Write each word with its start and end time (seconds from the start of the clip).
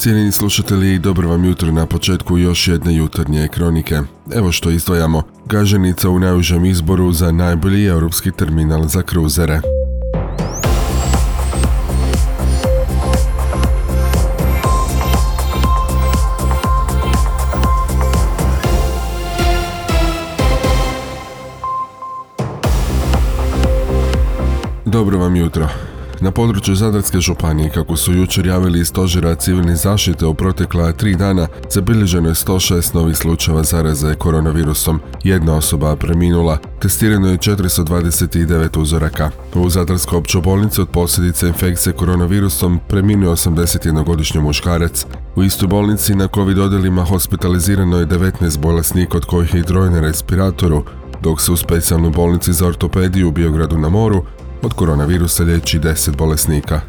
Cijenjeni 0.00 0.32
slušatelji, 0.32 0.98
dobro 0.98 1.28
vam 1.28 1.44
jutro 1.44 1.72
na 1.72 1.86
početku 1.86 2.38
još 2.38 2.68
jedne 2.68 2.94
jutarnje 2.94 3.48
kronike. 3.48 4.00
Evo 4.34 4.52
što 4.52 4.70
izdvajamo. 4.70 5.22
Gaženica 5.46 6.10
u 6.10 6.18
najužem 6.18 6.64
izboru 6.64 7.12
za 7.12 7.32
najbolji 7.32 7.84
europski 7.84 8.30
terminal 8.30 8.86
za 8.86 9.02
kruzere. 9.02 9.60
Dobro 24.84 25.18
vam 25.18 25.36
jutro. 25.36 25.89
Na 26.22 26.30
području 26.30 26.74
Zadarske 26.74 27.20
županije, 27.20 27.70
kako 27.70 27.96
su 27.96 28.12
jučer 28.12 28.46
javili 28.46 28.80
iz 28.80 28.88
stožera 28.88 29.34
civilne 29.34 29.76
zaštite 29.76 30.26
u 30.26 30.34
protekla 30.34 30.92
tri 30.92 31.16
dana, 31.16 31.48
zabilježeno 31.70 32.28
je 32.28 32.34
106 32.34 32.94
novih 32.94 33.16
slučajeva 33.16 33.62
zaraze 33.62 34.14
koronavirusom. 34.14 35.00
Jedna 35.24 35.56
osoba 35.56 35.96
preminula, 35.96 36.58
testirano 36.80 37.28
je 37.28 37.38
429 37.38 38.80
uzoraka. 38.80 39.30
U 39.54 39.70
Zadarskoj 39.70 40.18
općoj 40.18 40.40
bolnici 40.40 40.80
od 40.80 40.88
posljedice 40.88 41.48
infekcije 41.48 41.92
koronavirusom 41.92 42.80
preminuo 42.88 43.36
81-godišnji 43.36 44.40
muškarac. 44.40 45.06
U 45.36 45.42
istoj 45.42 45.68
bolnici 45.68 46.14
na 46.14 46.28
COVID 46.34 46.58
odjelima 46.58 47.04
hospitalizirano 47.04 47.98
je 47.98 48.06
19 48.06 48.58
bolesnika 48.58 49.16
od 49.16 49.24
kojih 49.24 49.54
je 49.54 49.60
i 49.60 49.64
troj 49.64 50.00
respiratoru, 50.00 50.84
dok 51.22 51.40
se 51.40 51.52
u 51.52 51.56
specijalnoj 51.56 52.10
bolnici 52.10 52.52
za 52.52 52.66
ortopediju 52.66 53.28
u 53.28 53.32
Biogradu 53.32 53.78
na 53.78 53.88
moru 53.88 54.24
od 54.62 54.72
koronavirusa 54.72 55.44
liječi 55.44 55.78
10 55.78 56.16
bolesnika. 56.16 56.80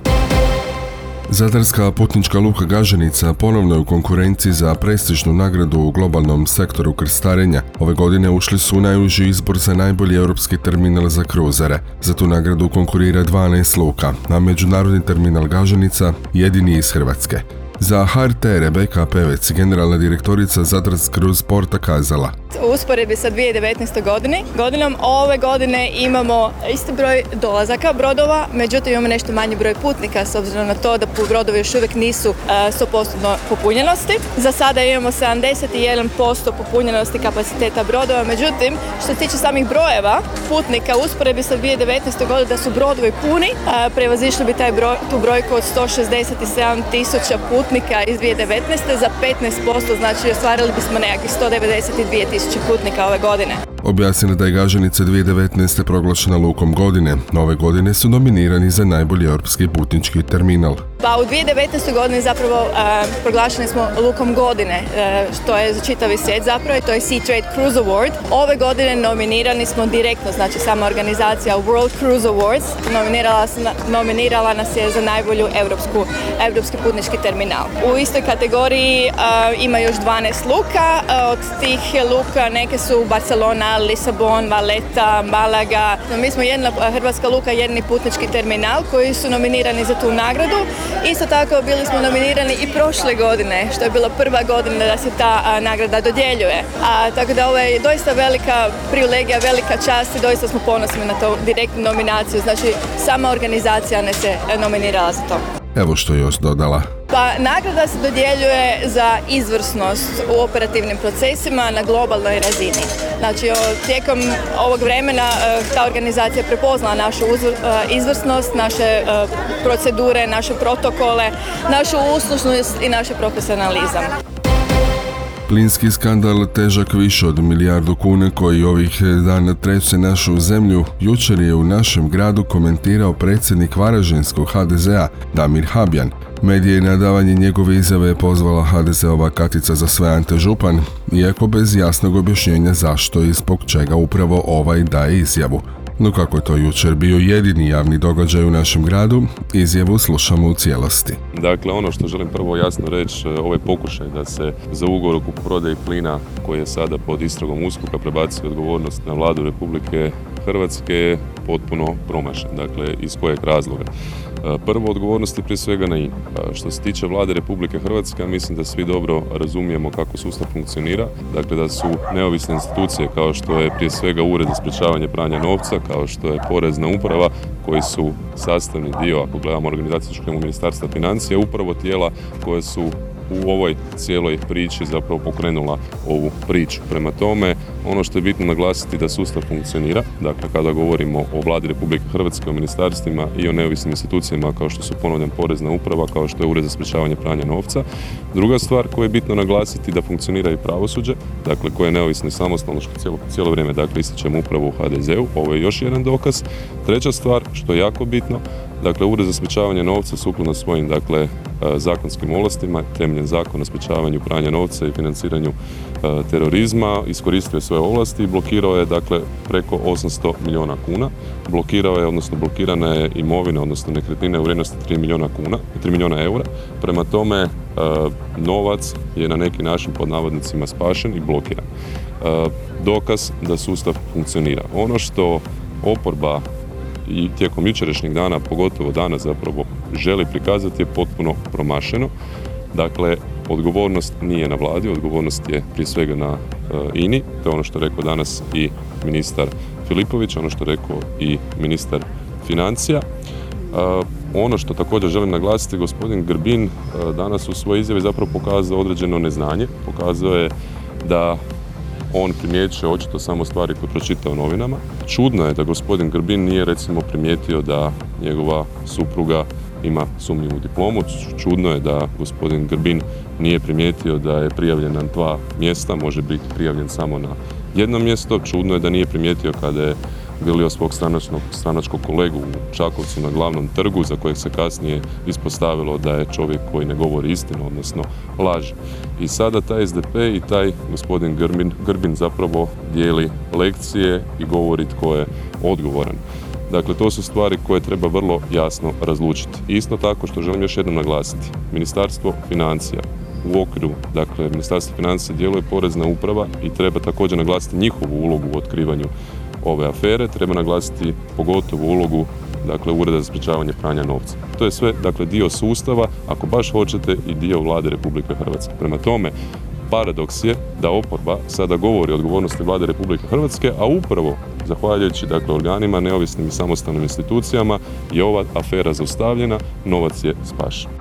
Zadarska 1.33 1.91
putnička 1.91 2.39
luka 2.39 2.65
Gaženica 2.65 3.33
ponovno 3.33 3.75
je 3.75 3.79
u 3.79 3.85
konkurenciji 3.85 4.53
za 4.53 4.75
prestižnu 4.75 5.33
nagradu 5.33 5.79
u 5.79 5.91
globalnom 5.91 6.47
sektoru 6.47 6.93
krstarenja. 6.93 7.61
Ove 7.79 7.93
godine 7.93 8.29
ušli 8.29 8.59
su 8.59 8.77
u 8.77 8.81
najuži 8.81 9.29
izbor 9.29 9.57
za 9.57 9.73
najbolji 9.73 10.15
europski 10.15 10.57
terminal 10.57 11.09
za 11.09 11.23
kruzere. 11.23 11.79
Za 12.01 12.13
tu 12.13 12.27
nagradu 12.27 12.69
konkurira 12.69 13.23
12 13.23 13.77
luka, 13.77 14.13
a 14.29 14.39
međunarodni 14.39 15.01
terminal 15.01 15.47
Gaženica 15.47 16.13
jedini 16.33 16.77
iz 16.77 16.91
Hrvatske. 16.91 17.60
Za 17.81 18.05
HRT 18.05 18.45
Rebeka 18.45 19.05
Pevec, 19.05 19.51
generalna 19.51 19.97
direktorica 19.97 20.63
Zadarsk 20.63 21.13
Cruise 21.13 21.43
Porta 21.47 21.77
kazala 21.77 22.31
u 22.63 22.71
usporedbi 22.73 23.15
sa 23.15 23.31
2019. 23.31 24.03
godini. 24.03 24.43
Godinom 24.57 24.95
ove 25.01 25.37
godine 25.37 25.91
imamo 25.95 26.51
isti 26.73 26.91
broj 26.91 27.23
dolazaka 27.33 27.93
brodova, 27.93 28.47
međutim 28.53 28.93
imamo 28.93 29.07
nešto 29.07 29.33
manji 29.33 29.55
broj 29.55 29.75
putnika 29.81 30.25
s 30.25 30.35
obzirom 30.35 30.67
na 30.67 30.75
to 30.75 30.97
da 30.97 31.07
brodovi 31.29 31.57
još 31.57 31.75
uvijek 31.75 31.95
nisu 31.95 32.33
100% 32.47 33.35
e, 33.35 33.37
popunjenosti. 33.49 34.13
Za 34.37 34.51
sada 34.51 34.83
imamo 34.83 35.11
71% 35.11 36.51
popunjenosti 36.57 37.19
kapaciteta 37.19 37.83
brodova, 37.83 38.23
međutim 38.23 38.77
što 38.99 39.07
se 39.07 39.19
tiče 39.19 39.37
samih 39.37 39.67
brojeva 39.67 40.21
putnika 40.49 40.93
usporedbi 41.05 41.43
sa 41.43 41.57
2019. 41.57 42.27
godinu 42.27 42.49
da 42.49 42.57
su 42.57 42.71
brodovi 42.71 43.11
puni, 43.21 43.47
e, 43.47 43.89
prevazišli 43.95 44.45
bi 44.45 44.53
taj 44.53 44.71
broj, 44.71 44.95
tu 45.09 45.19
brojku 45.19 45.55
od 45.55 45.63
167 45.75 46.81
tisuća 46.91 47.37
putnika 47.49 47.70
iz 48.07 48.19
2019. 48.19 48.99
za 48.99 49.09
15%, 49.21 49.97
znači 49.97 50.31
ostvarili 50.31 50.71
bismo 50.75 50.99
nekakvih 50.99 51.31
192 51.31 52.29
tisuće 52.29 52.59
putnika 52.67 53.07
ove 53.07 53.19
godine. 53.19 53.53
Objasnili 53.83 54.35
da 54.35 54.45
je 54.45 54.51
Gaženica 54.51 55.03
2019. 55.03 55.83
proglašena 55.83 56.37
lukom 56.37 56.73
godine. 56.73 57.15
Nove 57.31 57.55
godine 57.55 57.93
su 57.93 58.09
nominirani 58.09 58.69
za 58.69 58.85
najbolji 58.85 59.25
europski 59.25 59.67
putnički 59.67 60.23
terminal. 60.23 60.75
Pa 61.01 61.17
u 61.17 61.25
2019. 61.25 61.93
godini 61.93 62.21
zapravo 62.21 62.61
uh, 62.61 62.77
proglašeni 63.23 63.67
smo 63.67 63.87
lukom 64.01 64.33
godine, 64.33 64.83
uh, 64.83 65.35
što 65.35 65.57
je 65.57 65.73
za 65.73 65.81
čitavi 65.81 66.17
svijet 66.17 66.43
zapravo 66.43 66.77
i 66.77 66.81
to 66.81 66.91
je 66.93 67.01
Sea 67.01 67.19
Trade 67.25 67.47
Cruise 67.53 67.79
Award. 67.79 68.11
Ove 68.31 68.55
godine 68.55 68.95
nominirani 68.95 69.65
smo 69.65 69.85
direktno, 69.85 70.31
znači 70.31 70.59
sama 70.59 70.85
organizacija 70.85 71.57
World 71.57 71.89
Cruise 71.99 72.27
Awards 72.27 72.93
nominirala, 72.93 73.47
nominirala 73.89 74.53
nas 74.53 74.75
je 74.75 74.91
za 74.91 75.01
najbolju 75.01 75.47
europsku, 75.55 76.05
europski 76.41 76.77
putnički 76.83 77.17
terminal. 77.23 77.65
U 77.93 77.97
istoj 77.97 78.21
kategoriji 78.21 79.09
uh, 79.09 79.63
ima 79.63 79.79
još 79.79 79.95
12 79.95 80.55
luka, 80.55 81.01
od 81.31 81.39
tih 81.59 81.79
luka 82.11 82.49
neke 82.49 82.77
su 82.77 83.05
Barcelona, 83.09 83.77
Lisabon, 83.77 84.49
Valeta, 84.49 85.23
Malaga. 85.31 85.97
Mi 86.17 86.31
smo 86.31 86.43
jedna 86.43 86.71
hrvatska 86.93 87.27
luka, 87.27 87.51
jedni 87.51 87.81
putnički 87.81 88.27
terminal 88.31 88.83
koji 88.91 89.13
su 89.13 89.29
nominirani 89.29 89.85
za 89.85 89.95
tu 89.95 90.11
nagradu 90.11 90.57
Isto 91.05 91.25
tako 91.25 91.61
bili 91.65 91.85
smo 91.85 91.99
nominirani 91.99 92.53
i 92.53 92.71
prošle 92.73 93.15
godine, 93.15 93.67
što 93.73 93.83
je 93.83 93.89
bila 93.89 94.09
prva 94.09 94.41
godina 94.43 94.85
da 94.85 94.97
se 94.97 95.09
ta 95.17 95.59
nagrada 95.59 96.01
dodjeljuje. 96.01 96.63
A, 96.83 97.11
tako 97.15 97.33
da 97.33 97.47
ovo 97.47 97.57
je 97.57 97.79
doista 97.79 98.11
velika 98.11 98.69
privilegija, 98.91 99.39
velika 99.39 99.75
čast 99.85 100.15
i 100.15 100.21
doista 100.21 100.47
smo 100.47 100.59
ponosni 100.65 101.05
na 101.05 101.13
to 101.19 101.37
direktnu 101.45 101.81
nominaciju. 101.83 102.41
Znači, 102.41 102.73
sama 103.05 103.29
organizacija 103.31 104.01
ne 104.01 104.13
se 104.13 104.35
nominirala 104.59 105.11
za 105.11 105.21
to. 105.21 105.60
Evo 105.75 105.95
što 105.95 106.13
je 106.13 106.19
još 106.19 106.37
dodala. 106.37 106.81
Pa 107.07 107.31
nagrada 107.39 107.87
se 107.87 107.97
dodjeljuje 107.97 108.81
za 108.85 109.17
izvrsnost 109.29 110.23
u 110.37 110.41
operativnim 110.41 110.97
procesima 110.97 111.71
na 111.71 111.83
globalnoj 111.83 112.39
razini. 112.39 112.85
Znači 113.19 113.51
tijekom 113.85 114.19
ovog 114.59 114.81
vremena 114.81 115.23
e, 115.23 115.61
ta 115.75 115.85
organizacija 115.85 116.43
prepoznala 116.47 116.95
našu 116.95 117.23
e, 117.25 117.53
izvrsnost, 117.95 118.55
naše 118.55 118.83
e, 118.83 119.03
procedure, 119.63 120.27
naše 120.27 120.53
protokole, 120.53 121.31
našu 121.69 121.97
uslužnost 122.17 122.81
i 122.81 122.89
naš 122.89 123.07
profesionalizam. 123.19 124.30
Plinski 125.51 125.91
skandal 125.91 126.45
težak 126.45 126.93
više 126.93 127.27
od 127.27 127.39
milijardu 127.39 127.95
kuna 127.95 128.29
koji 128.29 128.63
ovih 128.63 129.01
dana 129.25 129.53
trese 129.53 129.97
našu 129.97 130.39
zemlju, 130.39 130.85
jučer 130.99 131.41
je 131.41 131.55
u 131.55 131.63
našem 131.63 132.09
gradu 132.09 132.43
komentirao 132.43 133.13
predsjednik 133.13 133.75
Varažinskog 133.75 134.47
HDZ-a 134.53 135.07
Damir 135.33 135.65
Habjan. 135.65 136.11
Medije 136.41 136.81
na 136.81 136.97
davanje 136.97 137.35
njegove 137.35 137.75
izjave 137.75 138.15
pozvala 138.15 138.63
HDZ-ova 138.63 139.29
katica 139.29 139.75
za 139.75 139.87
sve 139.87 140.09
Ante 140.09 140.37
Župan, 140.37 140.81
iako 141.11 141.47
bez 141.47 141.75
jasnog 141.75 142.15
objašnjenja 142.15 142.73
zašto 142.73 143.23
i 143.23 143.33
zbog 143.33 143.59
čega 143.65 143.95
upravo 143.95 144.43
ovaj 144.47 144.83
daje 144.83 145.19
izjavu. 145.19 145.61
No 146.03 146.11
kako 146.11 146.37
je 146.37 146.43
to 146.43 146.55
jučer 146.55 146.95
bio 146.95 147.17
jedini 147.17 147.67
javni 147.67 147.97
događaj 147.97 148.43
u 148.43 148.51
našem 148.51 148.83
gradu, 148.83 149.23
izjavu 149.53 149.97
slušamo 149.97 150.47
u 150.47 150.53
cijelosti. 150.53 151.13
Dakle, 151.41 151.73
ono 151.73 151.91
što 151.91 152.07
želim 152.07 152.27
prvo 152.27 152.57
jasno 152.57 152.85
reći, 152.89 153.27
e, 153.27 153.39
ovaj 153.39 153.59
pokušaj 153.59 154.07
da 154.09 154.25
se 154.25 154.53
za 154.71 154.85
ugovor 154.85 155.15
o 155.15 155.41
prodaji 155.43 155.75
plina 155.85 156.19
koji 156.45 156.59
je 156.59 156.65
sada 156.65 156.97
pod 156.97 157.21
istragom 157.21 157.63
uskoka 157.63 157.97
prebaci 157.97 158.41
odgovornost 158.47 159.01
na 159.07 159.13
vladu 159.13 159.43
Republike 159.43 160.11
Hrvatske 160.45 160.93
je 160.93 161.19
potpuno 161.45 161.95
promašen. 162.07 162.49
Dakle, 162.55 162.95
iz 163.01 163.17
kojeg 163.19 163.43
razloga? 163.43 163.83
E, 164.43 164.57
prvo 164.65 164.91
odgovornost 164.91 165.37
je 165.37 165.43
prije 165.43 165.57
svega 165.57 165.87
na 165.87 165.97
INA. 165.97 166.15
E, 166.51 166.53
što 166.53 166.71
se 166.71 166.81
tiče 166.81 167.07
vlade 167.07 167.33
Republike 167.33 167.79
Hrvatske, 167.79 168.25
mislim 168.25 168.57
da 168.57 168.63
svi 168.63 168.85
dobro 168.85 169.23
razumijemo 169.33 169.89
kako 169.91 170.17
sustav 170.17 170.47
funkcionira. 170.53 171.07
Dakle, 171.33 171.57
da 171.57 171.69
su 171.69 171.87
neovisne 172.13 172.53
institucije 172.53 173.09
kao 173.13 173.33
što 173.33 173.59
je 173.59 173.71
prije 173.77 173.89
svega 173.89 174.23
Ured 174.23 174.47
za 174.47 174.55
sprečavanje 174.55 175.07
pranja 175.07 175.39
novca, 175.39 175.79
kao 175.87 176.07
što 176.07 176.27
je 176.27 176.39
Porezna 176.49 176.87
uprava, 176.87 177.29
koji 177.65 177.81
su 177.81 178.11
sastavni 178.35 178.91
dio, 179.03 179.19
ako 179.19 179.37
gledamo 179.37 179.67
organizacijsku 179.67 180.31
ministarstva 180.31 180.87
financija, 180.87 181.39
upravo 181.39 181.73
tijela 181.73 182.11
koje 182.43 182.61
su 182.61 182.83
u 183.31 183.51
ovoj 183.51 183.75
cijeloj 183.95 184.37
priči 184.47 184.85
zapravo 184.85 185.19
pokrenula 185.23 185.77
ovu 186.07 186.31
priču. 186.47 186.81
Prema 186.89 187.11
tome, 187.11 187.55
ono 187.87 188.03
što 188.03 188.17
je 188.17 188.21
bitno 188.21 188.45
naglasiti 188.45 188.97
da 188.97 189.09
sustav 189.09 189.43
funkcionira, 189.47 190.03
dakle 190.21 190.49
kada 190.53 190.71
govorimo 190.71 191.19
o 191.19 191.41
vladi 191.45 191.67
Republike 191.67 192.03
Hrvatske, 192.11 192.49
o 192.49 192.53
ministarstvima 192.53 193.27
i 193.37 193.47
o 193.47 193.51
neovisnim 193.51 193.91
institucijama 193.91 194.53
kao 194.57 194.69
što 194.69 194.83
su 194.83 194.93
ponavljam 195.01 195.29
porezna 195.37 195.71
uprava, 195.71 196.07
kao 196.13 196.27
što 196.27 196.43
je 196.43 196.47
Ured 196.47 196.63
za 196.63 196.69
sprečavanje 196.69 197.15
pranja 197.15 197.45
novca. 197.45 197.83
Druga 198.33 198.59
stvar 198.59 198.87
koju 198.87 199.05
je 199.05 199.09
bitno 199.09 199.35
naglasiti 199.35 199.91
da 199.91 200.01
funkcionira 200.01 200.51
i 200.51 200.57
pravosuđe, 200.57 201.13
dakle 201.45 201.69
koje 201.77 201.87
je 201.87 201.91
neovisno 201.91 202.27
i 202.27 202.31
samostalno 202.31 202.81
što 202.81 202.99
cijelo, 202.99 203.17
cijelo 203.29 203.51
vrijeme 203.51 203.73
dakle 203.73 203.99
ističemo 203.99 204.39
upravo 204.39 204.67
u 204.67 204.71
HDZ-u, 204.71 205.27
ovo 205.35 205.53
je 205.53 205.61
još 205.61 205.81
jedan 205.81 206.03
dokaz. 206.03 206.43
Treća 206.85 207.11
stvar 207.11 207.43
što 207.53 207.73
je 207.73 207.79
jako 207.79 208.05
bitno, 208.05 208.39
Dakle, 208.83 209.05
Ured 209.05 209.25
za 209.25 209.33
sprečavanje 209.33 209.83
novca 209.83 210.17
sukladno 210.17 210.53
svojim 210.53 210.87
dakle, 210.87 211.19
e, 211.21 211.27
zakonskim 211.77 212.33
ovlastima, 212.35 212.83
temeljem 212.97 213.27
zakona 213.27 213.61
o 213.61 213.65
sprečavanju 213.65 214.19
pranja 214.19 214.51
novca 214.51 214.87
i 214.87 214.91
financiranju 214.91 215.49
e, 215.49 216.21
terorizma, 216.31 217.03
iskoristio 217.07 217.57
je 217.57 217.61
svoje 217.61 217.79
ovlasti 217.79 218.23
i 218.23 218.27
blokirao 218.27 218.75
je 218.75 218.85
dakle, 218.85 219.19
preko 219.49 219.79
800 219.85 220.33
milijuna 220.45 220.75
kuna. 220.85 221.09
Blokirao 221.49 221.97
je, 221.97 222.07
odnosno 222.07 222.37
blokirana 222.37 222.93
je 222.93 223.11
imovina, 223.15 223.61
odnosno 223.61 223.93
nekretnine 223.93 224.39
u 224.39 224.43
vrijednosti 224.43 224.93
3 224.93 224.97
milijuna 224.97 225.27
kuna, 225.35 225.57
3 225.83 225.91
milijuna 225.91 226.23
eura. 226.23 226.43
Prema 226.81 227.03
tome, 227.03 227.37
e, 227.37 227.49
novac 228.37 228.93
je 229.15 229.29
na 229.29 229.35
neki 229.35 229.63
način 229.63 229.93
pod 229.93 230.09
navodnicima 230.09 230.67
spašen 230.67 231.17
i 231.17 231.19
blokiran. 231.19 231.65
Dokaz 232.85 233.31
da 233.41 233.57
sustav 233.57 233.93
funkcionira. 234.13 234.61
Ono 234.75 234.99
što 234.99 235.39
oporba 235.83 236.41
i 237.09 237.29
tijekom 237.37 237.67
jučerašnjeg 237.67 238.13
dana, 238.13 238.39
pogotovo 238.39 238.91
danas 238.91 239.21
zapravo 239.21 239.63
želi 239.95 240.25
prikazati 240.31 240.81
je 240.81 240.85
potpuno 240.85 241.33
promašeno. 241.51 242.09
Dakle, 242.73 243.15
odgovornost 243.49 244.13
nije 244.21 244.49
na 244.49 244.55
vladi, 244.55 244.89
odgovornost 244.89 245.49
je 245.49 245.63
prije 245.73 245.85
svega 245.85 246.15
na 246.15 246.37
INI, 246.93 247.21
to 247.43 247.49
je 247.49 247.53
ono 247.53 247.63
što 247.63 247.79
je 247.79 247.89
rekao 247.89 248.03
danas 248.03 248.43
i 248.53 248.69
ministar 249.05 249.47
Filipović, 249.87 250.35
ono 250.35 250.49
što 250.49 250.63
je 250.63 250.75
rekao 250.75 250.97
i 251.19 251.37
ministar 251.61 252.03
financija. 252.47 253.01
Ono 254.33 254.57
što 254.57 254.73
također 254.73 255.09
želim 255.09 255.29
naglasiti, 255.29 255.77
gospodin 255.77 256.25
Grbin 256.25 256.69
danas 257.15 257.49
u 257.49 257.53
svojoj 257.53 257.79
izjavi 257.79 258.01
zapravo 258.01 258.31
pokazao 258.33 258.79
određeno 258.79 259.19
neznanje, 259.19 259.67
pokazao 259.85 260.35
je 260.35 260.49
da 261.09 261.37
on 262.13 262.33
primjećuje 262.41 262.91
očito 262.91 263.19
samo 263.19 263.45
stvari 263.45 263.73
koje 263.79 263.89
pročita 263.89 264.29
u 264.29 264.35
novinama. 264.35 264.77
Čudno 265.07 265.45
je 265.45 265.53
da 265.53 265.63
gospodin 265.63 266.09
Grbin 266.09 266.45
nije 266.45 266.65
recimo 266.65 267.01
primijetio 267.01 267.61
da 267.61 267.91
njegova 268.21 268.65
supruga 268.85 269.45
ima 269.83 270.05
sumnjivu 270.19 270.59
diplomu. 270.59 271.01
Čudno 271.37 271.69
je 271.69 271.79
da 271.79 272.07
gospodin 272.19 272.67
Grbin 272.67 273.01
nije 273.39 273.59
primijetio 273.59 274.17
da 274.17 274.37
je 274.37 274.49
prijavljen 274.49 274.93
na 274.93 275.01
dva 275.13 275.37
mjesta, 275.59 275.95
može 275.95 276.21
biti 276.21 276.43
prijavljen 276.55 276.89
samo 276.89 277.19
na 277.19 277.29
jedno 277.75 277.99
mjesto. 277.99 278.39
Čudno 278.39 278.73
je 278.73 278.79
da 278.79 278.89
nije 278.89 279.05
primijetio 279.05 279.51
kada 279.61 279.81
je 279.81 279.95
bilio 280.45 280.69
svog 280.69 280.93
stranačkog 281.51 281.99
kolegu 282.05 282.37
u 282.37 282.73
Čakovcu 282.73 283.21
na 283.21 283.29
glavnom 283.29 283.67
trgu 283.75 284.03
za 284.03 284.15
kojeg 284.15 284.37
se 284.37 284.49
kasnije 284.49 285.01
ispostavilo 285.27 285.97
da 285.97 286.11
je 286.11 286.25
čovjek 286.31 286.59
koji 286.71 286.85
ne 286.85 286.95
govori 286.95 287.31
istinu, 287.31 287.67
odnosno 287.67 288.03
laž. 288.39 288.71
I 289.19 289.27
sada 289.27 289.61
taj 289.61 289.87
SDP 289.87 290.15
i 290.15 290.41
taj 290.49 290.71
gospodin 290.91 291.35
Grbin, 291.35 291.71
Grbin 291.85 292.15
zapravo 292.15 292.67
dijeli 292.93 293.29
lekcije 293.53 294.23
i 294.39 294.45
govori 294.45 294.85
tko 294.85 295.15
je 295.15 295.25
odgovoran. 295.63 296.15
Dakle, 296.71 296.93
to 296.93 297.11
su 297.11 297.23
stvari 297.23 297.57
koje 297.67 297.81
treba 297.81 298.07
vrlo 298.07 298.41
jasno 298.51 298.91
razlučiti. 299.01 299.59
Isto 299.67 299.97
tako 299.97 300.27
što 300.27 300.41
želim 300.41 300.61
još 300.61 300.77
jednom 300.77 300.95
naglasiti, 300.95 301.51
Ministarstvo 301.71 302.33
financija 302.47 303.01
u 303.53 303.61
okviru, 303.61 303.89
dakle, 304.13 304.49
Ministarstvo 304.49 304.95
financija 304.95 305.35
djeluje 305.35 305.63
porezna 305.69 306.05
uprava 306.05 306.47
i 306.63 306.69
treba 306.69 306.99
također 306.99 307.37
naglasiti 307.37 307.77
njihovu 307.77 308.23
ulogu 308.23 308.47
u 308.53 308.57
otkrivanju 308.57 309.05
ove 309.65 309.87
afere, 309.87 310.27
treba 310.27 310.53
naglasiti 310.53 311.13
pogotovo 311.37 311.85
ulogu 311.85 312.25
dakle 312.67 312.93
Ureda 312.93 313.17
za 313.17 313.23
sprječavanje 313.23 313.73
pranja 313.81 314.03
novca. 314.03 314.35
To 314.57 314.65
je 314.65 314.71
sve 314.71 314.93
dakle 315.03 315.25
dio 315.25 315.49
sustava, 315.49 316.07
ako 316.27 316.47
baš 316.47 316.71
hoćete 316.71 317.17
i 317.27 317.33
dio 317.33 317.59
vlade 317.59 317.89
Republike 317.89 318.35
Hrvatske. 318.35 318.73
Prema 318.79 318.97
tome, 318.97 319.31
paradoks 319.89 320.43
je 320.43 320.55
da 320.81 320.89
oporba 320.89 321.37
sada 321.47 321.75
govori 321.75 322.11
o 322.11 322.15
odgovornosti 322.15 322.63
vlade 322.63 322.85
Republike 322.85 323.27
Hrvatske, 323.29 323.71
a 323.79 323.85
upravo 323.85 324.35
zahvaljujući 324.65 325.25
dakle 325.25 325.55
organima, 325.55 325.99
neovisnim 325.99 326.47
i 326.47 326.51
samostalnim 326.51 327.03
institucijama 327.03 327.79
je 328.11 328.23
ova 328.23 328.43
afera 328.53 328.93
zaustavljena, 328.93 329.57
novac 329.85 330.23
je 330.23 330.35
spašen. 330.43 331.00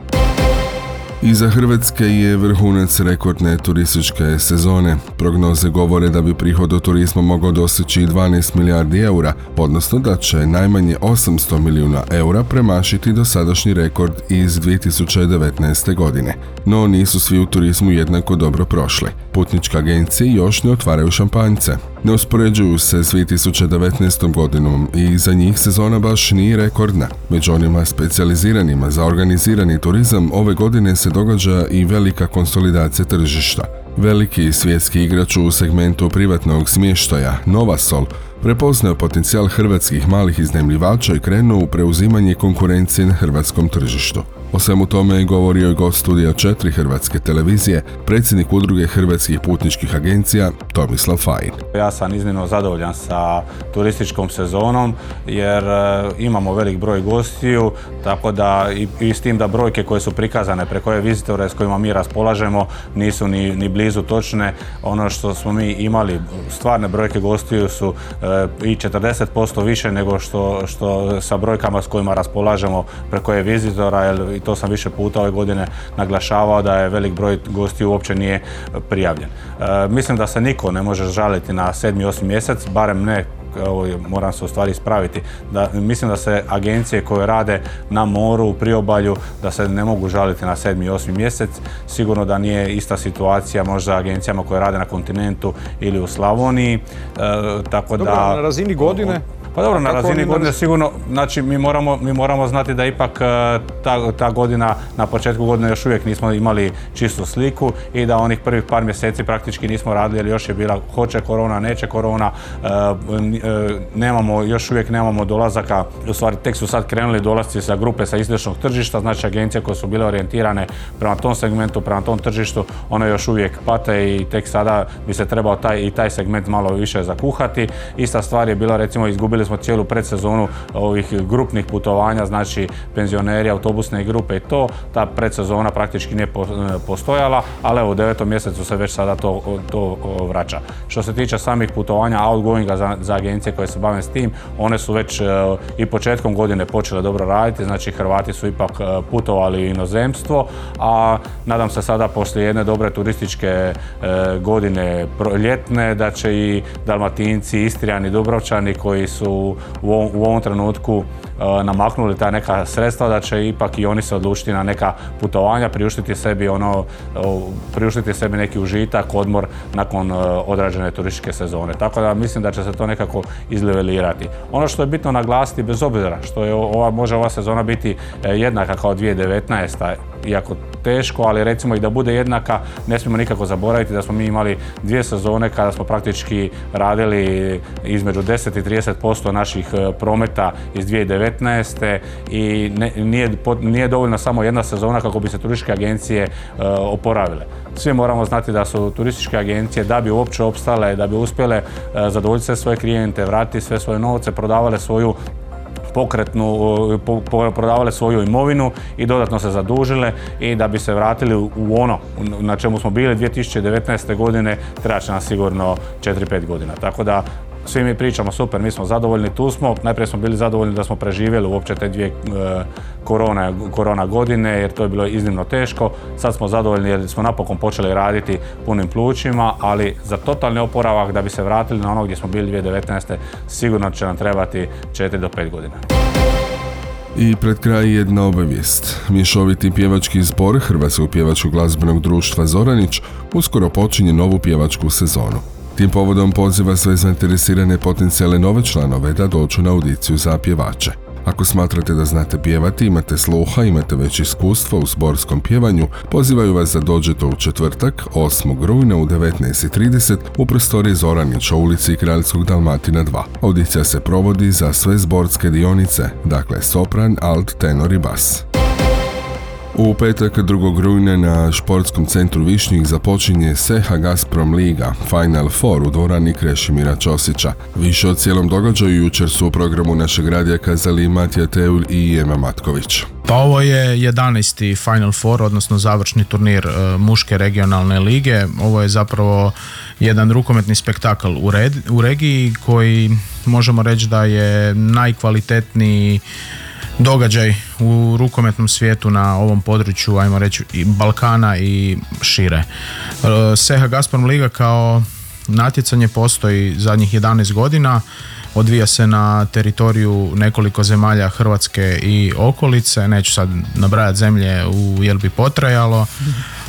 Iza 1.23 1.49
Hrvatske 1.49 2.05
je 2.05 2.37
vrhunac 2.37 3.01
rekordne 3.01 3.57
turističke 3.57 4.39
sezone. 4.39 4.97
Prognoze 5.19 5.69
govore 5.69 6.09
da 6.09 6.23
bi 6.23 6.35
prihod 6.35 6.73
od 6.73 6.83
turizma 6.83 7.23
mogao 7.23 7.53
doseći 7.53 8.07
12 8.07 8.57
milijardi 8.57 8.99
eura, 8.99 9.33
odnosno 9.57 9.99
da 9.99 10.17
će 10.17 10.47
najmanje 10.47 10.97
800 11.01 11.59
milijuna 11.59 12.03
eura 12.11 12.45
premašiti 12.45 13.13
dosadašnji 13.13 13.75
rekord 13.75 14.13
iz 14.29 14.61
2019. 14.61 15.95
godine. 15.95 16.35
No 16.65 16.87
nisu 16.87 17.21
svi 17.21 17.39
u 17.39 17.47
turizmu 17.47 17.91
jednako 17.91 18.37
dobro 18.37 18.65
prošli. 18.65 19.09
Putničke 19.33 19.79
agencije 19.79 20.35
još 20.35 20.63
ne 20.63 20.71
otvaraju 20.71 21.11
šampanjce. 21.11 21.77
Ne 22.05 22.13
uspoređuju 22.13 22.79
se 22.79 23.05
s 23.05 23.15
2019. 23.15 24.33
godinom 24.33 24.89
i 24.95 25.19
za 25.19 25.33
njih 25.35 25.59
sezona 25.59 25.99
baš 25.99 26.31
nije 26.31 26.57
rekordna. 26.57 27.09
Među 27.29 27.53
onima 27.53 27.85
specijaliziranima 27.85 28.91
za 28.91 29.05
organizirani 29.05 29.81
turizam 29.81 30.31
ove 30.33 30.55
godine 30.55 30.97
se 30.97 31.11
događa 31.11 31.67
i 31.71 31.85
velika 31.85 32.27
konsolidacija 32.27 33.07
tržišta. 33.07 33.65
Veliki 33.97 34.53
svjetski 34.53 35.03
igrač 35.03 35.37
u 35.37 35.51
segmentu 35.51 36.09
privatnog 36.09 36.71
smještaja, 36.71 37.39
Novasol, 37.47 38.07
prepoznao 38.43 38.95
potencijal 38.95 39.49
hrvatskih 39.49 40.09
malih 40.09 40.39
iznajmljivača 40.39 41.15
i 41.15 41.21
krenuo 41.21 41.59
u 41.59 41.67
preuzimanje 41.67 42.35
konkurencije 42.35 43.07
na 43.07 43.15
hrvatskom 43.15 43.69
tržištu. 43.69 44.23
O 44.53 44.59
svemu 44.59 44.87
tome 44.87 45.15
je 45.15 45.25
govorio 45.25 45.71
i 45.71 45.75
gost 45.75 45.99
studija 46.01 46.33
4 46.33 46.73
Hrvatske 46.73 47.19
televizije, 47.19 47.83
predsjednik 48.07 48.53
udruge 48.53 48.87
Hrvatskih 48.87 49.41
putničkih 49.41 49.95
agencija 49.95 50.51
Tomislav 50.73 51.17
Fajn. 51.17 51.51
Ja 51.75 51.91
sam 51.91 52.15
iznimno 52.15 52.47
zadovoljan 52.47 52.95
sa 52.95 53.43
turističkom 53.75 54.29
sezonom 54.29 54.95
jer 55.27 55.65
e, 55.65 56.11
imamo 56.19 56.55
velik 56.55 56.79
broj 56.79 57.01
gostiju, 57.01 57.73
tako 58.05 58.33
da 58.33 58.69
i, 59.01 59.15
s 59.15 59.21
tim 59.21 59.39
da 59.39 59.49
brojke 59.49 59.83
koje 59.83 60.01
su 60.01 60.11
prikazane 60.11 60.67
preko 60.67 60.91
ove 60.91 61.01
vizitore 61.01 61.49
s 61.49 61.55
kojima 61.55 61.79
mi 61.79 61.93
raspolažemo 61.93 62.67
nisu 62.95 63.29
ni, 63.29 63.57
ni 63.57 63.69
blizu 63.69 64.03
točne. 64.03 64.55
Ono 64.83 65.11
što 65.11 65.35
smo 65.35 65.53
mi 65.53 65.73
imali, 65.73 66.21
stvarne 66.49 66.89
brojke 66.89 67.21
gostiju 67.21 67.69
su 67.69 67.95
e, 68.23 68.47
i 68.65 68.77
40% 68.77 69.65
više 69.65 69.93
nego 69.93 70.19
što, 70.19 70.67
što 70.67 71.21
sa 71.21 71.37
brojkama 71.37 71.83
s 71.83 71.87
kojima 71.87 72.15
raspolažemo 72.15 72.85
preko 73.11 73.33
ove 73.33 73.43
vizitora 73.43 74.05
jer 74.05 74.40
to 74.45 74.57
sam 74.57 74.71
više 74.71 74.91
puta 74.91 75.21
ove 75.21 75.31
godine 75.31 75.67
naglašavao 75.97 76.63
da 76.63 76.77
je 76.77 76.89
velik 76.89 77.13
broj 77.13 77.39
gostiju 77.49 77.91
uopće 77.91 78.15
nije 78.15 78.43
prijavljen. 78.89 79.29
E, 79.61 79.89
mislim 79.89 80.19
da 80.19 80.27
se 80.27 80.41
niko 80.41 80.71
ne 80.71 80.83
može 80.83 81.05
žaliti 81.05 81.53
na 81.53 81.73
7. 81.73 82.07
8. 82.07 82.23
mjesec, 82.23 82.69
barem 82.69 83.05
ne 83.05 83.25
moram 84.09 84.33
se 84.33 84.45
u 84.45 84.49
stvari 84.49 84.71
ispraviti, 84.71 85.23
da, 85.53 85.71
mislim 85.73 86.11
da 86.11 86.17
se 86.17 86.43
agencije 86.49 87.05
koje 87.05 87.27
rade 87.27 87.61
na 87.91 88.05
moru, 88.05 88.47
u 88.47 88.55
priobalju, 88.55 89.17
da 89.43 89.51
se 89.51 89.69
ne 89.69 89.85
mogu 89.85 90.09
žaliti 90.09 90.45
na 90.45 90.57
7. 90.57 90.85
i 90.85 90.89
8. 90.89 91.17
mjesec. 91.17 91.51
Sigurno 91.87 92.25
da 92.25 92.39
nije 92.39 92.75
ista 92.77 92.97
situacija 92.97 93.65
možda 93.65 93.97
agencijama 93.97 94.43
koje 94.43 94.61
rade 94.61 94.79
na 94.79 94.85
kontinentu 94.85 95.55
ili 95.81 96.01
u 96.01 96.07
Slavoniji. 96.07 96.75
E, 96.75 96.81
tako 97.71 97.97
Dobro, 97.97 98.15
da, 98.15 98.37
na 98.37 98.43
razini 98.43 98.75
godine? 98.75 99.21
Pa 99.55 99.63
dobro, 99.63 99.81
na 99.81 99.93
razini 99.93 100.25
godine 100.25 100.53
sigurno, 100.53 100.91
znači 101.11 101.43
mi 101.43 101.59
moramo, 101.59 101.97
mi 101.97 102.13
moramo 102.13 102.47
znati 102.47 102.75
da 102.75 102.87
ipak 102.87 103.21
e, 103.21 103.59
ta, 103.85 104.13
ta 104.13 104.31
godina, 104.31 104.75
na 104.97 105.07
početku 105.07 105.47
godine 105.47 105.69
još 105.69 105.87
uvijek 105.87 106.05
nismo 106.05 106.33
imali 106.33 106.73
čistu 106.95 107.27
sliku 107.27 107.73
i 107.95 108.07
da 108.07 108.17
onih 108.17 108.39
prvih 108.39 108.63
par 108.63 108.85
mjeseci 108.85 109.25
praktički 109.25 109.69
nismo 109.69 109.95
radili 109.95 110.19
jer 110.19 110.27
još 110.27 110.49
je 110.49 110.55
bila 110.55 110.81
hoće 110.95 111.21
korona, 111.21 111.61
neće 111.61 111.87
korona, 111.87 112.31
e, 112.65 112.69
e, 112.69 113.81
nemamo, 113.95 114.43
još 114.43 114.71
uvijek 114.71 114.91
nemamo 114.91 115.25
dolazaka, 115.25 115.85
u 116.09 116.15
stvari 116.15 116.37
tek 116.43 116.57
su 116.57 116.67
sad 116.67 116.87
krenuli 116.87 117.21
dolasci 117.21 117.63
sa 117.63 117.77
grupe 117.77 118.07
sa 118.07 118.17
istočnog 118.17 118.57
tržišta, 118.59 119.01
znači 119.01 119.27
agencije 119.27 119.63
koje 119.63 119.75
su 119.75 119.87
bile 119.87 120.07
orijentirane 120.07 120.67
prema 120.99 121.17
tom 121.17 121.35
segmentu, 121.35 121.81
prema 121.81 122.01
tom 122.01 122.19
tržištu, 122.19 122.65
one 122.91 123.09
još 123.09 123.29
uvijek 123.29 123.59
pate 123.67 124.17
i 124.17 124.25
tek 124.25 124.49
sada 124.49 124.87
bi 125.07 125.15
se 125.15 125.27
trebao 125.27 125.57
taj, 125.57 125.81
i 125.81 125.91
taj 125.91 126.11
segment 126.11 126.47
malo 126.47 126.73
više 126.73 127.03
zakuhati. 127.03 127.69
Ista 127.97 128.23
stvar 128.23 128.49
je 128.49 128.55
bila 128.55 128.77
recimo 128.77 129.07
izgubili 129.07 129.40
smo 129.45 129.57
cijelu 129.57 129.85
predsezonu 129.85 130.49
ovih 130.75 131.07
grupnih 131.29 131.67
putovanja, 131.67 132.27
znači 132.27 132.69
penzioneri, 132.95 133.51
autobusne 133.51 134.05
grupe 134.05 134.37
i 134.37 134.41
to. 134.41 134.69
Ta 134.95 135.07
predsezona 135.07 135.71
praktički 135.71 136.15
nije 136.15 136.29
postojala, 136.87 137.43
ali 137.63 137.81
evo 137.81 137.91
u 137.91 137.95
devetom 137.95 138.29
mjesecu 138.29 138.65
se 138.65 138.77
već 138.77 138.91
sada 138.91 139.17
to, 139.17 139.43
to 139.71 139.97
vraća. 140.29 140.61
Što 140.89 141.03
se 141.03 141.15
tiče 141.15 141.39
samih 141.39 141.71
putovanja 141.75 142.29
outgoinga 142.29 142.77
za, 143.01 143.15
agencije 143.15 143.53
koje 143.53 143.69
se 143.69 143.79
bave 143.79 144.03
s 144.03 144.09
tim, 144.09 144.33
one 144.59 144.79
su 144.79 144.93
već 144.93 145.21
i 145.79 145.87
početkom 145.87 146.35
godine 146.35 146.67
počele 146.67 147.03
dobro 147.03 147.27
raditi, 147.27 147.65
znači 147.65 147.91
Hrvati 147.91 148.33
su 148.33 148.47
ipak 148.47 148.71
putovali 149.11 149.69
inozemstvo, 149.69 150.47
a 150.79 151.19
nadam 151.47 151.71
se 151.71 151.83
sada 151.83 152.09
poslije 152.09 152.47
jedne 152.47 152.65
dobre 152.65 152.91
turističke 152.91 153.73
godine 154.43 155.07
ljetne 155.43 155.95
da 155.95 156.11
će 156.11 156.35
i 156.35 156.63
Dalmatinci, 156.87 157.65
Istrijani, 157.65 158.11
Dubrovčani 158.11 158.75
koji 158.75 159.09
su 159.09 159.30
u, 159.31 159.57
u 159.83 160.25
ovom 160.25 160.41
trenutku 160.41 161.05
namaknuli 161.65 162.17
ta 162.17 162.31
neka 162.31 162.67
sredstva 162.67 163.09
da 163.09 163.21
će 163.21 163.49
ipak 163.49 163.79
i 163.79 163.87
oni 163.87 164.03
se 164.03 164.17
odlučiti 164.17 164.53
na 164.53 164.63
neka 164.63 164.95
putovanja, 165.21 165.69
priuštiti 165.69 166.15
sebi 166.15 166.49
ono, 166.49 166.85
priuštiti 167.75 168.15
sebi 168.15 168.37
neki 168.37 168.59
užitak, 168.59 169.15
odmor 169.15 169.47
nakon 169.75 170.11
e, 170.11 170.15
odrađene 170.47 170.91
turističke 170.91 171.33
sezone. 171.33 171.73
Tako 171.73 172.01
da 172.01 172.15
mislim 172.15 172.43
da 172.43 172.53
će 172.53 172.65
se 172.65 172.73
to 172.73 172.87
nekako 172.87 173.23
izlevelirati. 173.51 174.29
Ono 174.53 174.69
što 174.69 174.83
je 174.83 174.87
bitno 174.87 175.13
naglasiti 175.13 175.63
bez 175.63 175.83
obzira 175.83 176.19
što 176.23 176.45
je 176.45 176.55
ova, 176.55 176.91
može 176.91 177.17
ova 177.17 177.31
sezona 177.31 177.63
biti 177.63 177.97
e, 178.25 178.29
jednaka 178.29 178.77
kao 178.77 178.95
2019. 178.95 179.95
iako 180.27 180.57
teško, 180.83 181.23
ali 181.23 181.45
recimo 181.45 181.75
i 181.75 181.81
da 181.81 181.91
bude 181.91 182.15
jednaka, 182.15 182.61
ne 182.87 182.99
smijemo 182.99 183.17
nikako 183.17 183.47
zaboraviti 183.47 183.93
da 183.93 184.03
smo 184.03 184.15
mi 184.15 184.25
imali 184.25 184.59
dvije 184.83 185.05
sezone 185.05 185.49
kada 185.49 185.73
smo 185.73 185.85
praktički 185.85 186.51
radili 186.73 187.61
između 187.85 188.23
10 188.23 188.59
i 188.59 188.63
30% 188.63 189.33
naših 189.33 189.67
e, 189.73 189.93
prometa 189.99 190.53
iz 190.75 190.87
2019. 190.87 191.30
i 192.31 192.73
nije, 192.97 193.31
nije 193.61 193.89
dovoljna 193.89 194.19
samo 194.19 194.43
jedna 194.43 194.63
sezona 194.63 195.01
kako 195.01 195.21
bi 195.21 195.29
se 195.29 195.39
turističke 195.39 195.73
agencije 195.73 196.23
e, 196.23 196.29
oporavile. 196.67 197.47
Svi 197.75 197.93
moramo 197.93 198.25
znati 198.25 198.53
da 198.53 198.65
su 198.65 198.93
turističke 198.97 199.37
agencije 199.37 199.85
da 199.85 200.01
bi 200.01 200.11
uopće 200.11 200.43
opstale, 200.43 200.97
da 200.97 201.07
bi 201.07 201.17
uspjele 201.17 201.57
e, 201.57 201.63
zadovoljiti 202.11 202.47
sve 202.47 202.57
svoje 202.57 202.77
klijente, 202.77 203.25
vratiti 203.25 203.61
sve 203.61 203.81
svoje 203.81 203.99
novce, 203.99 204.33
prodavale 204.33 204.79
svoju 204.79 205.15
pokretnu, 205.95 206.99
prodavale 207.55 207.93
svoju 207.93 208.23
imovinu 208.23 208.71
i 208.97 209.07
dodatno 209.07 209.39
se 209.39 209.51
zadužile 209.51 210.13
i 210.41 210.55
da 210.55 210.69
bi 210.69 210.79
se 210.79 210.95
vratili 210.95 211.35
u 211.35 211.51
ono 211.81 211.99
na 212.41 212.57
čemu 212.57 212.79
smo 212.79 212.91
bili 212.91 213.17
2019. 213.17 214.17
godine 214.17 214.57
treba 214.83 215.01
će 215.01 215.13
nam 215.13 215.21
sigurno 215.21 215.77
4-5 216.01 216.47
godina. 216.47 216.73
Tako 216.81 217.05
da 217.05 217.23
svi 217.71 217.85
mi 217.85 217.95
pričamo 217.95 218.33
super, 218.33 218.63
mi 218.63 218.71
smo 218.71 218.85
zadovoljni, 218.85 219.31
tu 219.35 219.51
smo. 219.51 219.75
Najprije 219.83 220.07
smo 220.07 220.19
bili 220.19 220.37
zadovoljni 220.37 220.75
da 220.75 220.85
smo 220.85 220.97
preživjeli 220.97 221.47
uopće 221.47 221.75
te 221.75 221.89
dvije 221.89 222.07
e, 222.07 222.13
korona, 223.05 223.53
korona 223.71 224.07
godine 224.07 224.51
jer 224.51 224.73
to 224.73 224.83
je 224.83 224.89
bilo 224.89 225.07
iznimno 225.07 225.45
teško. 225.45 225.91
Sad 226.17 226.35
smo 226.35 226.49
zadovoljni 226.49 226.91
jer 226.91 227.09
smo 227.09 227.23
napokon 227.23 227.57
počeli 227.57 227.95
raditi 227.95 228.39
punim 228.67 228.89
plućima, 228.89 229.55
ali 229.61 229.97
za 230.05 230.17
totalni 230.17 230.61
oporavak 230.61 231.13
da 231.13 231.23
bi 231.23 231.31
se 231.31 231.43
vratili 231.43 231.81
na 231.81 231.93
ono 231.93 232.05
gdje 232.05 232.17
smo 232.17 232.29
bili 232.29 232.63
2019. 232.63 233.17
sigurno 233.49 233.91
će 233.91 234.07
nam 234.07 234.17
trebati 234.17 234.69
4 234.93 235.17
do 235.17 235.29
5 235.29 235.51
godina. 235.51 235.75
I 237.17 237.37
pred 237.37 237.59
kraj 237.59 237.95
jedna 237.95 238.27
obavijest. 238.27 238.97
Mješoviti 239.09 239.71
pjevački 239.71 240.23
zbor 240.23 240.59
Hrvatskog 240.59 241.11
pjevačkog 241.11 241.53
glazbenog 241.53 242.01
društva 242.01 242.47
Zoranić 242.47 243.03
uskoro 243.33 243.69
počinje 243.69 244.13
novu 244.13 244.39
pjevačku 244.39 244.91
sezonu. 244.91 245.60
Tim 245.81 245.91
povodom 245.91 246.33
poziva 246.33 246.77
sve 246.77 246.97
zainteresirane 246.97 247.79
potencijale 247.79 248.39
nove 248.39 248.63
članove 248.63 249.13
da 249.13 249.27
dođu 249.27 249.63
na 249.63 249.71
audiciju 249.71 250.17
za 250.17 250.39
pjevače. 250.39 250.93
Ako 251.25 251.45
smatrate 251.45 251.95
da 251.95 252.05
znate 252.05 252.43
pjevati, 252.43 252.87
imate 252.87 253.19
sluha, 253.19 253.65
imate 253.65 253.97
već 253.97 254.21
iskustva 254.21 254.79
u 254.79 254.87
zborskom 254.87 255.41
pjevanju, 255.41 255.87
pozivaju 256.11 256.55
vas 256.55 256.73
da 256.73 256.81
dođete 256.81 257.27
u 257.27 257.37
četvrtak, 257.37 258.03
8. 258.15 258.65
rujna 258.65 258.97
u 258.97 259.07
19.30 259.07 260.17
u 260.39 260.47
prostoriji 260.47 260.95
Zoranića 260.95 261.55
ulici 261.55 261.97
Kraljskog 261.97 262.45
Dalmatina 262.45 263.05
2. 263.05 263.23
Audicija 263.43 263.85
se 263.85 264.01
provodi 264.01 264.53
za 264.53 264.73
sve 264.73 264.99
zborske 264.99 265.51
dionice, 265.51 266.11
dakle 266.25 266.63
sopran, 266.63 267.17
alt, 267.21 267.59
tenor 267.59 267.93
i 267.93 267.99
bas. 267.99 268.50
U 269.83 269.95
petak 269.95 270.39
2. 270.39 270.81
rujna 270.81 271.17
na 271.17 271.53
športskom 271.53 272.07
centru 272.07 272.45
Višnjih 272.45 272.87
započinje 272.87 273.57
Seha 273.57 273.97
Gazprom 273.97 274.55
Liga 274.55 274.93
Final 275.09 275.49
Four 275.49 275.83
u 275.83 275.91
dvorani 275.91 276.35
Krešimira 276.35 276.97
Ćosića. 276.97 277.53
Više 277.77 278.09
o 278.09 278.15
cijelom 278.15 278.49
događaju 278.49 279.05
jučer 279.05 279.31
su 279.31 279.47
u 279.47 279.51
programu 279.51 279.95
našeg 279.95 280.29
radija 280.29 280.59
kazali 280.59 281.09
Matija 281.09 281.47
Teulj 281.47 281.85
i 281.89 282.19
Ema 282.19 282.37
Matković. 282.37 283.03
Pa 283.27 283.35
ovo 283.35 283.61
je 283.61 283.97
11. 283.97 284.77
Final 284.85 285.13
Four, 285.13 285.43
odnosno 285.43 285.79
završni 285.79 286.25
turnir 286.25 286.67
e, 286.67 286.99
muške 286.99 287.39
regionalne 287.39 288.01
lige. 288.01 288.45
Ovo 288.63 288.83
je 288.83 288.89
zapravo 288.89 289.53
jedan 290.01 290.31
rukometni 290.31 290.75
spektakl 290.75 291.29
u, 291.29 291.53
u 291.91 292.01
regiji 292.01 292.55
koji 292.67 293.11
možemo 293.47 293.83
reći 293.83 294.07
da 294.07 294.25
je 294.25 294.75
najkvalitetniji 294.75 296.21
događaj 296.99 297.55
u 297.79 298.17
rukometnom 298.19 298.69
svijetu 298.69 299.11
na 299.11 299.37
ovom 299.37 299.63
području, 299.63 300.19
ajmo 300.19 300.39
reći, 300.39 300.65
i 300.73 300.85
Balkana 300.85 301.57
i 301.57 301.99
šire. 302.23 302.57
E, 302.57 303.57
Seha 303.57 303.87
Gazprom 303.87 304.25
Liga 304.25 304.49
kao 304.49 305.03
natjecanje 305.49 306.09
postoji 306.09 306.75
zadnjih 306.79 307.15
11 307.15 307.53
godina 307.53 308.01
odvija 308.55 308.87
se 308.87 309.07
na 309.07 309.45
teritoriju 309.45 310.33
nekoliko 310.35 310.83
zemalja 310.85 311.29
Hrvatske 311.29 311.99
i 312.03 312.33
okolice, 312.37 313.09
neću 313.09 313.33
sad 313.33 313.49
nabrajati 313.75 314.19
zemlje 314.19 314.67
u 314.67 315.05
jel 315.05 315.19
bi 315.19 315.31
potrajalo, 315.31 316.07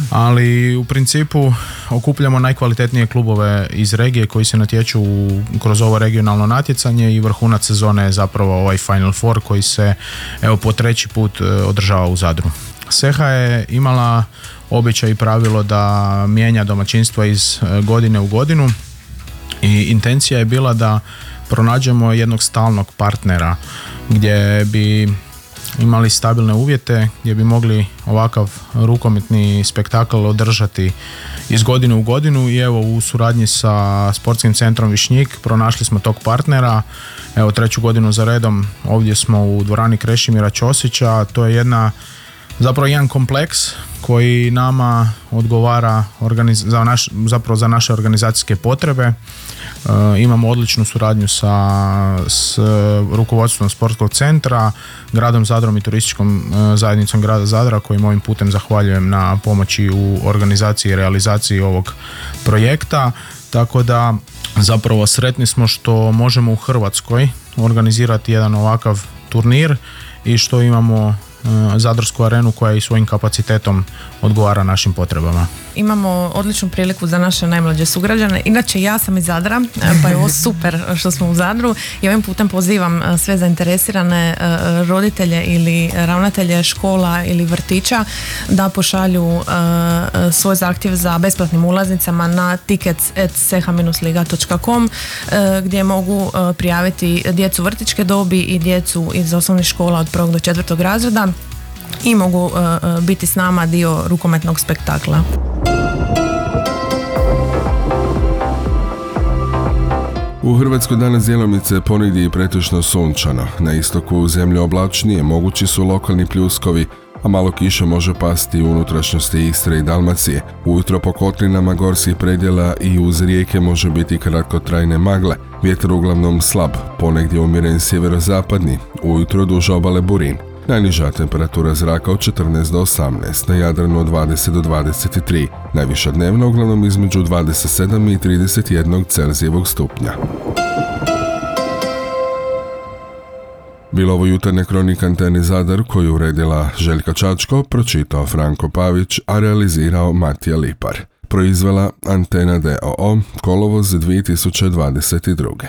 ali 0.10 0.76
u 0.76 0.84
principu 0.84 1.54
okupljamo 1.90 2.40
najkvalitetnije 2.40 3.08
klubove 3.08 3.68
iz 3.74 3.94
regije 3.94 4.28
koji 4.28 4.46
se 4.46 4.58
natječu 4.58 5.04
kroz 5.62 5.82
ovo 5.82 6.00
regionalno 6.00 6.48
natjecanje 6.48 7.14
i 7.14 7.20
vrhunac 7.20 7.66
sezone 7.66 8.04
je 8.04 8.12
zapravo 8.12 8.60
ovaj 8.60 8.78
Final 8.78 9.14
Four 9.14 9.42
koji 9.42 9.62
se 9.62 9.94
evo 10.42 10.58
po 10.58 10.72
treći 10.72 11.08
put 11.08 11.42
e, 11.42 11.44
održava 11.46 12.08
u 12.08 12.16
Zadru. 12.16 12.52
Seha 12.90 13.26
je 13.26 13.66
imala 13.70 14.24
običaj 14.70 15.10
i 15.10 15.16
pravilo 15.16 15.64
da 15.64 16.26
mijenja 16.28 16.64
domaćinstva 16.64 17.26
iz 17.26 17.60
e, 17.62 17.82
godine 17.82 18.20
u 18.20 18.28
godinu 18.28 18.70
i 19.62 19.84
intencija 19.84 20.40
je 20.40 20.46
bila 20.46 20.74
da 20.74 21.00
pronađemo 21.51 22.13
jednog 22.13 22.43
stalnog 22.43 22.91
partnera 22.98 23.55
gdje 24.10 24.65
bi 24.65 25.13
imali 25.79 26.10
stabilne 26.10 26.53
uvjete, 26.53 27.08
gdje 27.22 27.36
bi 27.36 27.43
mogli 27.43 27.86
ovakav 28.05 28.51
rukometni 28.74 29.63
spektakl 29.63 30.17
održati 30.17 30.91
iz 31.50 31.63
godine 31.63 31.96
u 31.96 32.01
godinu 32.01 32.50
i 32.50 32.58
evo 32.58 32.79
u 32.79 33.01
suradnji 33.01 33.48
sa 33.48 34.13
sportskim 34.13 34.53
centrom 34.53 34.91
Višnjik 34.91 35.38
pronašli 35.43 35.86
smo 35.86 36.00
tog 36.00 36.15
partnera. 36.24 36.81
Evo 37.36 37.51
treću 37.51 37.81
godinu 37.81 38.12
za 38.12 38.24
redom 38.24 38.67
ovdje 38.84 39.15
smo 39.15 39.46
u 39.46 39.63
dvorani 39.63 39.98
Krešimira 39.98 40.50
Ćosića, 40.50 41.25
to 41.25 41.46
je 41.46 41.55
jedna 41.55 41.91
zapravo 42.62 42.88
jedan 42.88 43.08
kompleks 43.08 43.58
koji 44.01 44.51
nama 44.51 45.13
odgovara 45.32 46.03
za 46.53 46.84
naš, 46.84 47.10
zapravo 47.25 47.56
za 47.56 47.68
naše 47.68 47.94
organizacijske 47.94 48.56
potrebe. 48.56 49.03
E, 49.03 49.13
imamo 50.18 50.50
odličnu 50.50 50.86
suradnju 50.86 51.27
sa 51.27 51.56
s 52.27 52.58
rukovodstvom 53.12 53.70
sportskog 53.70 54.13
centra, 54.13 54.72
gradom 55.13 55.46
Zadrom 55.46 55.77
i 55.77 55.82
turističkom 55.82 56.53
e, 56.53 56.77
zajednicom 56.77 57.22
grada 57.22 57.46
Zadra 57.46 57.80
kojim 57.80 58.06
ovim 58.06 58.20
putem 58.20 58.51
zahvaljujem 58.51 59.10
na 59.10 59.38
pomoći 59.44 59.89
u 59.89 60.20
organizaciji 60.24 60.91
i 60.91 60.96
realizaciji 60.96 61.60
ovog 61.60 61.94
projekta. 62.46 63.12
Tako 63.50 63.84
da 63.84 64.13
zapravo 64.56 65.08
sretni 65.08 65.46
smo 65.46 65.68
što 65.68 66.12
možemo 66.12 66.51
u 66.51 66.56
Hrvatskoj 66.56 67.30
organizirati 67.58 68.32
jedan 68.32 68.56
ovakav 68.56 69.01
turnir 69.30 69.77
i 70.25 70.38
što 70.38 70.62
imamo 70.62 71.15
Zadarsku 71.77 72.24
arenu 72.24 72.51
koja 72.51 72.74
i 72.74 72.81
svojim 72.81 73.05
kapacitetom 73.05 73.86
odgovara 74.21 74.63
našim 74.63 74.93
potrebama. 74.93 75.48
Imamo 75.75 76.32
odličnu 76.36 76.70
priliku 76.70 77.08
za 77.08 77.18
naše 77.18 77.48
najmlađe 77.48 77.86
sugrađane. 77.86 78.42
Inače 78.46 78.82
ja 78.82 78.98
sam 78.98 79.18
iz 79.18 79.25
Zadra, 79.25 79.62
e, 79.75 79.80
pa 80.04 80.10
je 80.10 80.16
ovo 80.16 80.30
super 80.44 80.80
što 80.96 81.12
smo 81.12 81.30
u 81.30 81.34
Zadru 81.34 81.75
i 82.01 82.08
ovim 82.08 82.22
putem 82.22 82.50
pozivam 82.50 83.04
e, 83.04 83.18
sve 83.18 83.38
zainteresirane 83.38 84.36
roditelje 84.88 85.44
ili 85.44 85.92
ravnatelje 85.94 86.63
škola 86.63 87.24
ili 87.24 87.46
vrtića 87.46 88.06
da 88.50 88.70
pošalju 88.70 89.42
svoj 90.32 90.56
zahtjev 90.56 90.96
za 90.96 91.18
besplatnim 91.18 91.66
ulaznicama 91.66 92.28
na 92.28 92.58
tickets.seha-liga.com 92.58 94.90
gdje 95.63 95.84
mogu 95.84 96.32
prijaviti 96.58 97.24
djecu 97.32 97.63
vrtičke 97.63 98.04
dobi 98.04 98.40
i 98.40 98.60
djecu 98.60 99.12
iz 99.13 99.34
osnovnih 99.34 99.66
škola 99.66 100.00
od 100.00 100.10
prvog 100.12 100.32
do 100.32 100.40
četvrtog 100.40 100.82
razreda 100.82 101.28
i 102.03 102.15
mogu 102.15 102.51
e, 102.55 102.60
e, 102.60 103.01
biti 103.01 103.25
s 103.25 103.36
nama 103.36 103.65
dio 103.65 104.03
rukometnog 104.08 104.60
spektakla. 104.60 105.24
U 110.43 110.58
Hrvatskoj 110.58 110.98
danas 110.98 111.25
djelomice 111.25 111.81
ponidi 111.81 112.24
i 112.24 112.29
pretežno 112.29 112.81
sunčano. 112.81 113.48
Na 113.60 113.74
istoku 113.74 114.27
zemlje 114.27 114.60
oblačnije 114.60 115.24
mogući 115.24 115.67
su 115.67 115.84
lokalni 115.84 116.25
pljuskovi, 116.25 116.86
a 117.24 117.27
malo 117.27 117.51
kiše 117.51 117.86
može 117.86 118.13
pasti 118.13 118.62
u 118.62 118.72
unutrašnjosti 118.72 119.48
Istre 119.48 119.77
i 119.77 119.81
Dalmacije. 119.81 120.41
Ujutro 120.65 121.00
po 121.00 121.13
kotlinama 121.13 121.74
gorskih 121.74 122.15
predjela 122.15 122.74
i 122.81 123.00
uz 123.00 123.22
rijeke 123.22 123.60
može 123.60 123.89
biti 123.89 124.17
kratkotrajne 124.17 124.98
magle. 124.98 125.36
Vjetar 125.63 125.91
uglavnom 125.91 126.41
slab, 126.41 126.72
ponegdje 127.00 127.39
umjeren 127.39 127.79
sjeverozapadni, 127.79 128.77
ujutro 129.03 129.46
duž 129.46 129.70
obale 129.70 130.01
burin. 130.01 130.50
Najniža 130.68 131.12
temperatura 131.12 131.75
zraka 131.75 132.12
od 132.12 132.20
14 132.20 132.72
do 132.72 132.80
18, 132.80 133.50
na 133.50 133.56
Jadranu 133.56 134.00
od 134.00 134.08
20 134.08 134.51
do 134.51 134.62
23, 134.62 135.48
najviša 135.74 136.12
dnevna 136.12 136.46
uglavnom 136.46 136.86
između 136.86 137.24
27 137.24 138.13
i 138.13 138.18
31 138.18 139.08
Celzijevog 139.08 139.68
stupnja. 139.68 140.13
Bilo 143.91 144.13
ovo 144.13 144.25
jutarnje 144.25 144.65
kronika 144.65 145.06
Anteni 145.06 145.44
Zadar 145.44 145.84
koju 145.88 146.15
uredila 146.15 146.70
Željka 146.77 147.13
Čačko, 147.13 147.63
pročitao 147.63 148.25
Franko 148.25 148.70
Pavić, 148.70 149.20
a 149.25 149.39
realizirao 149.39 150.13
Matija 150.13 150.58
Lipar. 150.58 150.98
Proizvela 151.27 151.89
Antena 152.08 152.60
DOO, 152.60 153.18
kolovoz 153.41 153.88
2022. 153.88 155.65